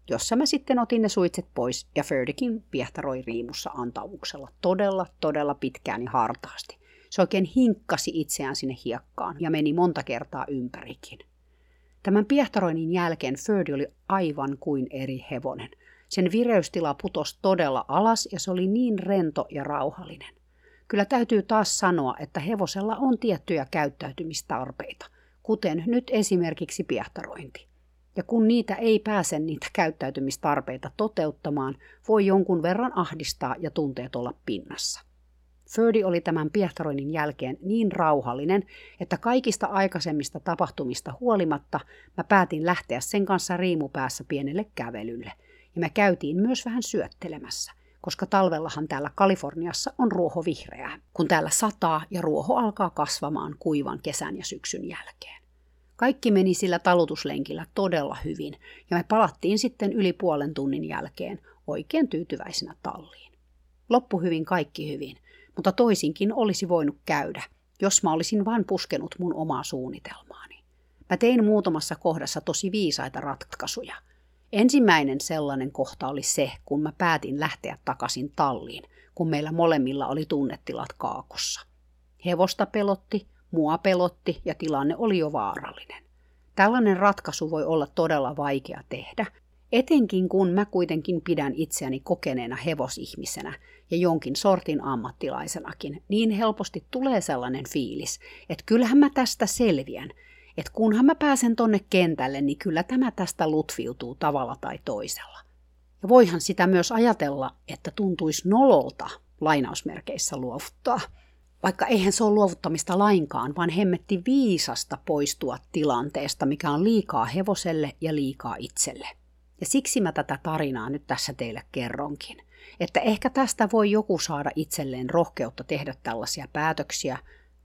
[0.09, 6.03] Jossa mä sitten otin ne suitset pois ja Ferdikin piehtaroi riimussa antaumuksella todella, todella pitkään
[6.03, 6.77] ja hartaasti.
[7.09, 11.19] Se oikein hinkkasi itseään sinne hiekkaan ja meni monta kertaa ympärikin.
[12.03, 15.69] Tämän piehtaroinnin jälkeen Ferdi oli aivan kuin eri hevonen.
[16.11, 20.35] Sen vireystila putosi todella alas ja se oli niin rento ja rauhallinen.
[20.87, 25.05] Kyllä täytyy taas sanoa, että hevosella on tiettyjä käyttäytymistarpeita,
[25.43, 27.67] kuten nyt esimerkiksi piehtarointi.
[28.15, 34.33] Ja kun niitä ei pääse niitä käyttäytymistarpeita toteuttamaan, voi jonkun verran ahdistaa ja tunteet olla
[34.45, 35.01] pinnassa.
[35.75, 38.63] Ferdi oli tämän piehtaroinnin jälkeen niin rauhallinen,
[38.99, 41.79] että kaikista aikaisemmista tapahtumista huolimatta
[42.17, 45.31] mä päätin lähteä sen kanssa riimupäässä pienelle kävelylle.
[45.75, 51.49] Ja me käytiin myös vähän syöttelemässä, koska talvellahan täällä Kaliforniassa on ruoho vihreää, kun täällä
[51.49, 55.41] sataa ja ruoho alkaa kasvamaan kuivan kesän ja syksyn jälkeen.
[55.95, 58.53] Kaikki meni sillä talutuslenkillä todella hyvin
[58.89, 63.31] ja me palattiin sitten yli puolen tunnin jälkeen oikein tyytyväisenä talliin.
[63.89, 65.17] Loppu hyvin, kaikki hyvin–
[65.55, 67.43] mutta toisinkin olisi voinut käydä,
[67.81, 70.63] jos mä olisin vain puskenut mun omaa suunnitelmaani.
[71.09, 73.95] Mä tein muutamassa kohdassa tosi viisaita ratkaisuja.
[74.53, 78.83] Ensimmäinen sellainen kohta oli se, kun mä päätin lähteä takaisin talliin,
[79.15, 81.61] kun meillä molemmilla oli tunnetilat kaakossa.
[82.25, 86.03] Hevosta pelotti, mua pelotti ja tilanne oli jo vaarallinen.
[86.55, 89.25] Tällainen ratkaisu voi olla todella vaikea tehdä,
[89.71, 93.53] Etenkin kun mä kuitenkin pidän itseäni kokeneena hevosihmisenä
[93.91, 100.09] ja jonkin sortin ammattilaisenakin, niin helposti tulee sellainen fiilis, että kyllähän mä tästä selviän.
[100.57, 105.39] Että kunhan mä pääsen tonne kentälle, niin kyllä tämä tästä lutviutuu tavalla tai toisella.
[106.03, 109.09] Ja voihan sitä myös ajatella, että tuntuisi nololta
[109.41, 110.99] lainausmerkeissä luovuttaa.
[111.63, 117.95] Vaikka eihän se ole luovuttamista lainkaan, vaan hemmetti viisasta poistua tilanteesta, mikä on liikaa hevoselle
[118.01, 119.07] ja liikaa itselle.
[119.59, 122.37] Ja siksi mä tätä tarinaa nyt tässä teille kerronkin.
[122.79, 127.17] Että ehkä tästä voi joku saada itselleen rohkeutta tehdä tällaisia päätöksiä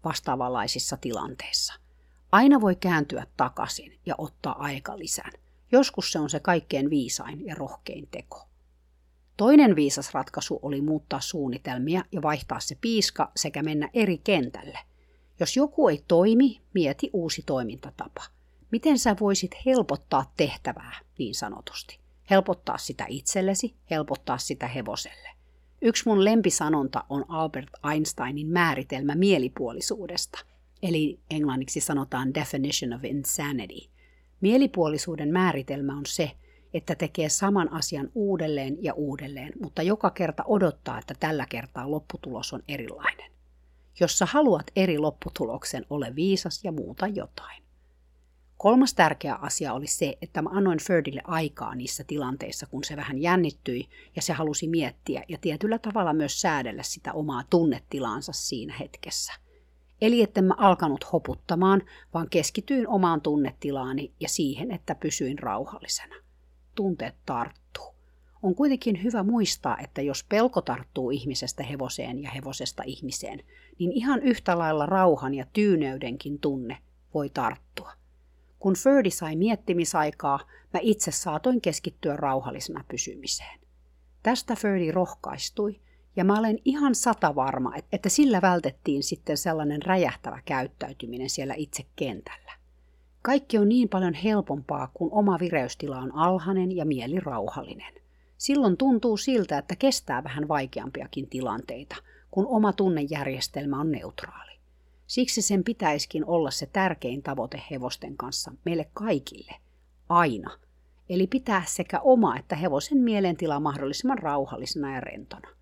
[0.05, 1.86] vastaavanlaisissa tilanteissa.
[2.33, 5.33] Aina voi kääntyä takaisin ja ottaa aika lisän.
[5.73, 8.49] Joskus se on se kaikkein viisain ja rohkein teko.
[9.37, 14.79] Toinen viisas ratkaisu oli muuttaa suunnitelmia ja vaihtaa se piiska sekä mennä eri kentälle.
[15.41, 18.23] Jos joku ei toimi, mieti uusi toimintatapa–
[18.73, 21.99] Miten sä voisit helpottaa tehtävää niin sanotusti?
[22.31, 25.29] Helpottaa sitä itsellesi, helpottaa sitä hevoselle.
[25.83, 30.39] Yksi mun lempisanonta on Albert Einsteinin määritelmä mielipuolisuudesta,
[30.89, 33.91] eli englanniksi sanotaan definition of insanity.
[34.41, 36.31] Mielipuolisuuden määritelmä on se,
[36.75, 42.53] että tekee saman asian uudelleen ja uudelleen, mutta joka kerta odottaa, että tällä kertaa lopputulos
[42.53, 43.31] on erilainen.
[44.01, 47.63] Jos sä haluat eri lopputuloksen, ole viisas ja muuta jotain.
[48.57, 53.19] Kolmas tärkeä asia oli se, että mä annoin Ferdille aikaa niissä tilanteissa, kun se vähän
[53.19, 59.46] jännittyi ja se halusi miettiä ja tietyllä tavalla myös säädellä sitä omaa tunnetilaansa siinä hetkessä.
[60.01, 61.83] Eli että mä alkanut hoputtamaan,
[62.15, 66.17] vaan keskityin omaan tunnetilaani ja siihen, että pysyin rauhallisena.
[66.75, 67.95] Tunteet tarttuu.
[68.43, 73.43] On kuitenkin hyvä muistaa, että jos pelko tarttuu ihmisestä hevoseen ja hevosesta ihmiseen,
[73.79, 76.79] niin ihan yhtä lailla rauhan ja tyyneydenkin tunne
[77.15, 77.93] voi tarttua.
[78.59, 80.41] Kun Ferdi sai miettimisaikaa,
[80.73, 83.61] mä itse saatoin keskittyä rauhallisena pysymiseen.
[84.23, 85.81] Tästä Ferdi rohkaistui,
[86.17, 91.87] ja mä olen ihan sata varma, että sillä vältettiin sitten sellainen räjähtävä käyttäytyminen siellä itse
[91.97, 92.53] kentällä.
[93.23, 97.95] Kaikki on niin paljon helpompaa, kun oma vireystila on alhainen ja mieli rauhallinen.
[98.39, 101.97] Silloin tuntuu siltä, että kestää vähän vaikeampiakin tilanteita,
[102.31, 104.53] kun oma tunnejärjestelmä on neutraali.
[105.07, 109.53] Siksi sen pitäisikin olla se tärkein tavoite hevosten kanssa meille kaikille,
[110.09, 110.59] aina.
[111.09, 115.56] Eli pitää sekä oma että hevosen mielentila mahdollisimman rauhallisena ja rentona.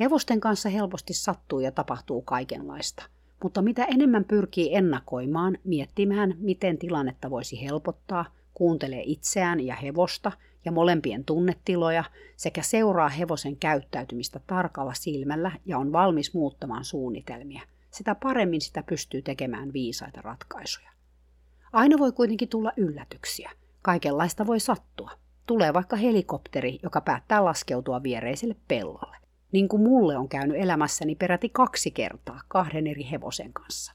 [0.00, 3.02] Hevosten kanssa helposti sattuu ja tapahtuu kaikenlaista,
[3.42, 8.24] mutta mitä enemmän pyrkii ennakoimaan, miettimään, miten tilannetta voisi helpottaa,
[8.54, 10.32] kuuntelee itseään ja hevosta
[10.64, 12.04] ja molempien tunnetiloja
[12.36, 19.22] sekä seuraa hevosen käyttäytymistä tarkalla silmällä ja on valmis muuttamaan suunnitelmia– sitä paremmin sitä pystyy
[19.22, 20.90] tekemään viisaita ratkaisuja.
[21.72, 23.50] Aina voi kuitenkin tulla yllätyksiä.
[23.82, 25.10] Kaikenlaista voi sattua.
[25.46, 29.09] Tulee vaikka helikopteri, joka päättää laskeutua viereiselle pellolle.
[29.52, 33.92] Niin kuin mulle on käynyt elämässäni peräti kaksi kertaa kahden eri hevosen kanssa.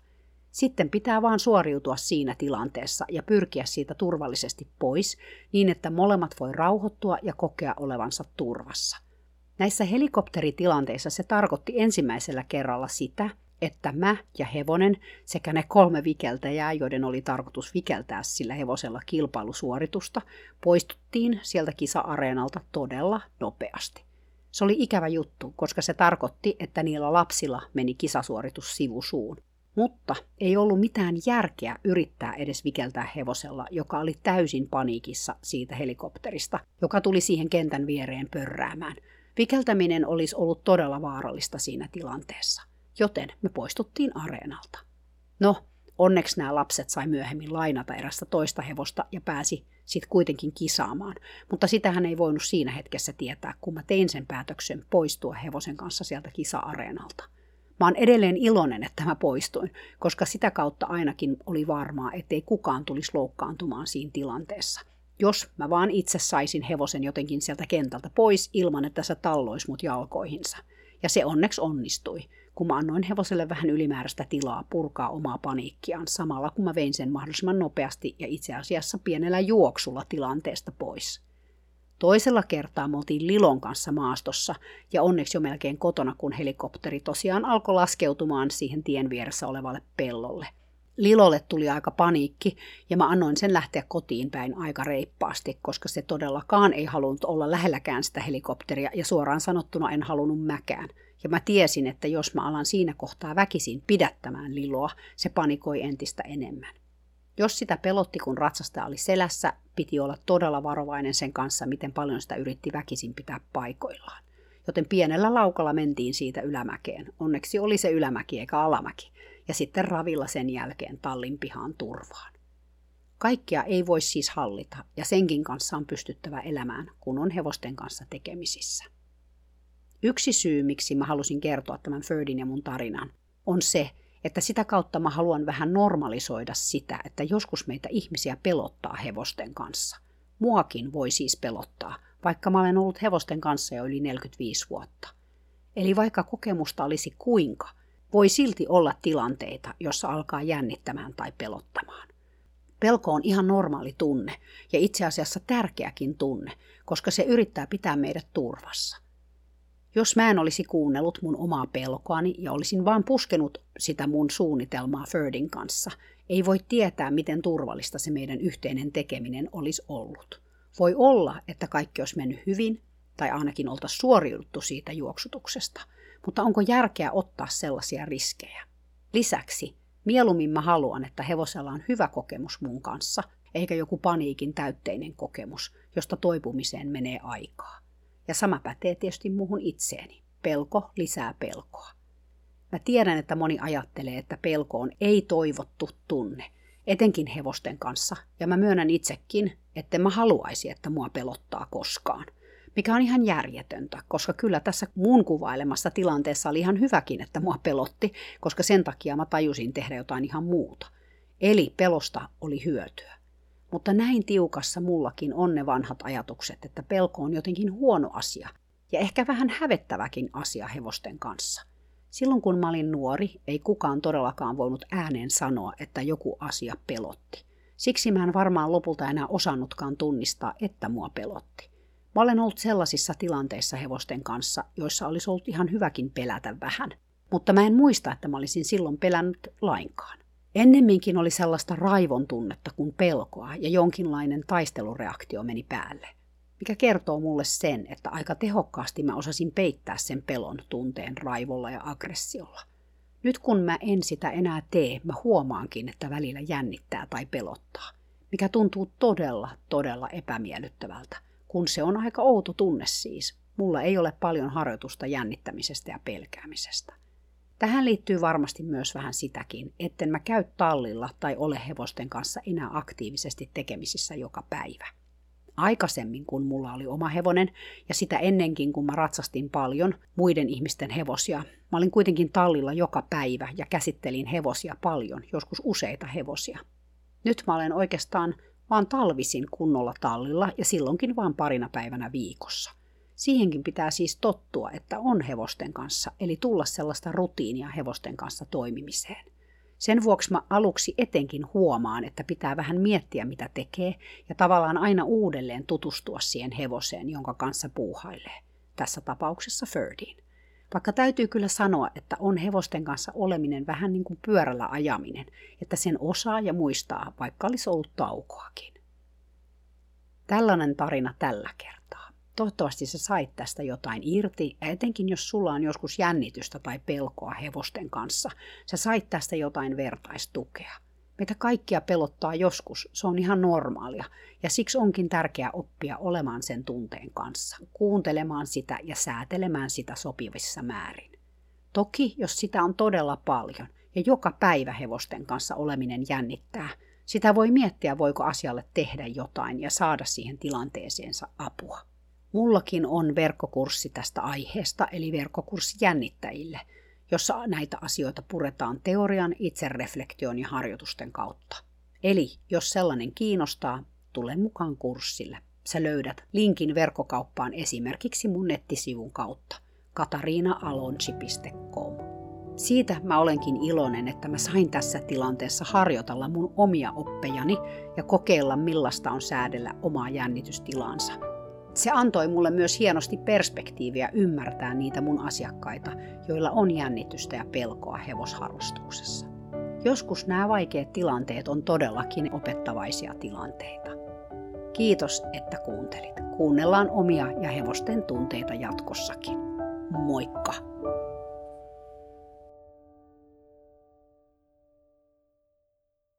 [0.51, 5.17] Sitten pitää vaan suoriutua siinä tilanteessa ja pyrkiä siitä turvallisesti pois,
[5.51, 8.97] niin että molemmat voi rauhoittua ja kokea olevansa turvassa.
[9.59, 13.29] Näissä helikopteritilanteissa se tarkoitti ensimmäisellä kerralla sitä,
[13.61, 20.21] että mä ja hevonen sekä ne kolme vikeltäjää, joiden oli tarkoitus vikeltää sillä hevosella kilpailusuoritusta,
[20.63, 24.04] poistuttiin sieltä kisa-areenalta todella nopeasti.
[24.55, 29.37] Se oli ikävä juttu, koska se tarkoitti, että niillä lapsilla meni kisasuoritus sivusuun.
[29.75, 36.59] Mutta ei ollut mitään järkeä yrittää edes vikeltää hevosella, joka oli täysin paniikissa siitä helikopterista,
[36.81, 38.95] joka tuli siihen kentän viereen pörräämään.
[39.37, 42.61] Vikeltäminen olisi ollut todella vaarallista siinä tilanteessa,
[42.99, 44.79] joten me poistuttiin areenalta.
[45.39, 45.55] No,
[45.97, 51.15] onneksi nämä lapset sai myöhemmin lainata erästä toista hevosta ja pääsi sitten kuitenkin kisaamaan,
[51.52, 56.04] mutta sitähän ei voinut siinä hetkessä tietää, kun mä tein sen päätöksen poistua hevosen kanssa
[56.04, 57.24] sieltä kisa-areenalta.
[57.80, 62.86] Mä oon edelleen iloinen, että mä poistuin, koska sitä kautta ainakin oli varmaa, ettei kukaan
[62.86, 64.82] tulisi loukkaantumaan siinä tilanteessa.
[65.19, 69.84] Jos mä vaan itse saisin hevosen jotenkin sieltä kentältä pois ilman, että se talloisi mut
[69.84, 70.58] jalkoihinsa.
[71.03, 72.19] Ja se onneksi onnistui,
[72.55, 77.12] kun mä annoin hevoselle vähän ylimääräistä tilaa purkaa omaa paniikkiaan samalla, kun mä vein sen
[77.12, 81.21] mahdollisimman nopeasti ja itse asiassa pienellä juoksulla tilanteesta pois.
[81.99, 84.55] Toisella kertaa me oltiin Lilon kanssa maastossa
[84.93, 90.47] ja onneksi jo melkein kotona, kun helikopteri tosiaan alkoi laskeutumaan siihen tien vieressä olevalle pellolle.
[90.97, 92.58] Lilolle tuli aika paniikki
[92.89, 97.51] ja mä annoin sen lähteä kotiin päin aika reippaasti, koska se todellakaan ei halunnut olla
[97.51, 100.89] lähelläkään sitä helikopteria ja suoraan sanottuna en halunnut mäkään.
[101.23, 106.23] Ja mä tiesin, että jos mä alan siinä kohtaa väkisin pidättämään Liloa, se panikoi entistä
[106.23, 106.75] enemmän.
[107.38, 112.21] Jos sitä pelotti, kun ratsastaja oli selässä, piti olla todella varovainen sen kanssa, miten paljon
[112.21, 114.23] sitä yritti väkisin pitää paikoillaan.
[114.67, 117.13] Joten pienellä laukalla mentiin siitä ylämäkeen.
[117.19, 119.14] Onneksi oli se ylämäki eikä alamäki.
[119.47, 122.34] Ja sitten ravilla sen jälkeen tallin pihaan turvaan.
[123.17, 128.05] Kaikkia ei voi siis hallita, ja senkin kanssa on pystyttävä elämään, kun on hevosten kanssa
[128.10, 128.86] tekemisissä.
[130.03, 133.13] Yksi syy, miksi mä halusin kertoa tämän Ferdin ja mun tarinan,
[133.45, 133.91] on se,
[134.23, 139.97] että sitä kautta mä haluan vähän normalisoida sitä, että joskus meitä ihmisiä pelottaa hevosten kanssa.
[140.39, 145.10] Muakin voi siis pelottaa, vaikka mä olen ollut hevosten kanssa jo yli 45 vuotta.
[145.75, 147.69] Eli vaikka kokemusta olisi kuinka,
[148.15, 152.08] voi silti olla tilanteita, jossa alkaa jännittämään tai pelottamaan.
[152.80, 154.36] Pelko on ihan normaali tunne
[154.73, 156.51] ja itse asiassa tärkeäkin tunne,
[156.86, 158.97] koska se yrittää pitää meidät turvassa.
[159.95, 165.06] Jos mä en olisi kuunnellut mun omaa pelkoani ja olisin vaan puskenut sitä mun suunnitelmaa
[165.10, 165.91] Ferdin kanssa,
[166.30, 170.41] ei voi tietää, miten turvallista se meidän yhteinen tekeminen olisi ollut.
[170.80, 172.82] Voi olla, että kaikki olisi mennyt hyvin,
[173.17, 175.82] tai ainakin olta suoriuduttu siitä juoksutuksesta,
[176.25, 178.63] mutta onko järkeä ottaa sellaisia riskejä?
[179.13, 183.23] Lisäksi, mieluummin mä haluan, että hevosella on hyvä kokemus mun kanssa,
[183.55, 187.79] eikä joku paniikin täytteinen kokemus, josta toipumiseen menee aikaa.
[188.27, 190.23] Ja sama pätee tietysti muuhun itseeni.
[190.41, 191.89] Pelko lisää pelkoa.
[192.71, 196.51] Mä tiedän, että moni ajattelee, että pelko on ei-toivottu tunne,
[196.88, 202.25] etenkin hevosten kanssa, ja mä myönnän itsekin, että mä haluaisi, että mua pelottaa koskaan.
[202.75, 207.59] Mikä on ihan järjetöntä, koska kyllä tässä mun kuvailemassa tilanteessa oli ihan hyväkin, että mua
[207.63, 210.88] pelotti, koska sen takia mä tajusin tehdä jotain ihan muuta.
[211.41, 213.15] Eli pelosta oli hyötyä.
[213.71, 218.49] Mutta näin tiukassa mullakin on ne vanhat ajatukset, että pelko on jotenkin huono asia
[218.91, 221.65] ja ehkä vähän hävettäväkin asia hevosten kanssa.
[222.09, 227.45] Silloin kun mä olin nuori, ei kukaan todellakaan voinut ääneen sanoa, että joku asia pelotti.
[227.77, 231.74] Siksi mä en varmaan lopulta enää osannutkaan tunnistaa, että mua pelotti.
[232.15, 236.89] Mä olen ollut sellaisissa tilanteissa hevosten kanssa, joissa olisi ollut ihan hyväkin pelätä vähän.
[237.32, 240.19] Mutta mä en muista, että mä olisin silloin pelännyt lainkaan.
[240.56, 246.08] Ennemminkin oli sellaista raivon tunnetta kuin pelkoa ja jonkinlainen taistelureaktio meni päälle,
[246.60, 251.82] mikä kertoo mulle sen, että aika tehokkaasti mä osasin peittää sen pelon tunteen raivolla ja
[251.84, 252.62] aggressiolla.
[253.23, 257.89] Nyt kun mä en sitä enää tee, mä huomaankin, että välillä jännittää tai pelottaa,
[258.31, 261.25] mikä tuntuu todella, todella epämiellyttävältä,
[261.56, 263.37] kun se on aika outo tunne siis.
[263.58, 266.93] Mulla ei ole paljon harjoitusta jännittämisestä ja pelkäämisestä.
[267.60, 272.69] Tähän liittyy varmasti myös vähän sitäkin, etten mä käy tallilla tai ole hevosten kanssa enää
[272.73, 274.87] aktiivisesti tekemisissä joka päivä.
[275.58, 277.51] Aikaisemmin, kun mulla oli oma hevonen,
[277.89, 283.08] ja sitä ennenkin, kun mä ratsastin paljon muiden ihmisten hevosia, mä olin kuitenkin tallilla joka
[283.10, 286.60] päivä ja käsittelin hevosia paljon, joskus useita hevosia.
[287.23, 288.35] Nyt mä olen oikeastaan
[288.69, 292.71] vaan talvisin kunnolla tallilla ja silloinkin vaan parina päivänä viikossa.
[293.15, 299.25] Siihenkin pitää siis tottua, että on hevosten kanssa, eli tulla sellaista rutiinia hevosten kanssa toimimiseen.
[299.77, 303.95] Sen vuoksi mä aluksi etenkin huomaan, että pitää vähän miettiä, mitä tekee,
[304.29, 308.41] ja tavallaan aina uudelleen tutustua siihen hevoseen, jonka kanssa puuhailee.
[308.75, 310.25] Tässä tapauksessa Ferdiin.
[310.76, 315.26] Vaikka täytyy kyllä sanoa, että on hevosten kanssa oleminen vähän niin kuin pyörällä ajaminen,
[315.62, 318.73] että sen osaa ja muistaa, vaikka olisi ollut taukoakin.
[320.28, 322.10] Tällainen tarina tällä kertaa.
[322.36, 327.32] Toivottavasti sä sait tästä jotain irti, ja etenkin jos sulla on joskus jännitystä tai pelkoa
[327.32, 328.30] hevosten kanssa,
[328.65, 330.71] sä sait tästä jotain vertaistukea.
[331.17, 334.05] Meitä kaikkia pelottaa joskus, se on ihan normaalia,
[334.43, 340.61] ja siksi onkin tärkeää oppia olemaan sen tunteen kanssa, kuuntelemaan sitä ja säätelemään sitä sopivissa
[340.61, 341.11] määrin.
[341.73, 346.69] Toki, jos sitä on todella paljon, ja joka päivä hevosten kanssa oleminen jännittää,
[347.05, 351.79] sitä voi miettiä, voiko asialle tehdä jotain ja saada siihen tilanteeseensa apua.
[352.31, 356.61] Mullakin on verkkokurssi tästä aiheesta, eli verkkokurssi jännittäjille–
[357.12, 361.56] jossa näitä asioita puretaan teorian, itsereflektion ja harjoitusten kautta.
[362.03, 363.83] Eli jos sellainen kiinnostaa,
[364.13, 365.37] tule mukaan kurssille.
[365.65, 369.58] Sä löydät linkin verkkokauppaan esimerkiksi mun nettisivun kautta
[369.93, 371.93] katariinaalonchi.com.
[372.56, 377.58] Siitä mä olenkin iloinen, että mä sain tässä tilanteessa harjoitella mun omia oppejani
[377.97, 381.35] ja kokeilla millaista on säädellä omaa jännitystilansa
[381.78, 385.92] se antoi mulle myös hienosti perspektiiviä ymmärtää niitä mun asiakkaita,
[386.28, 389.28] joilla on jännitystä ja pelkoa hevosharrastuksessa.
[389.84, 393.92] Joskus nämä vaikeat tilanteet on todellakin opettavaisia tilanteita.
[394.73, 396.15] Kiitos, että kuuntelit.
[396.38, 399.38] Kuunnellaan omia ja hevosten tunteita jatkossakin.
[399.90, 400.54] Moikka!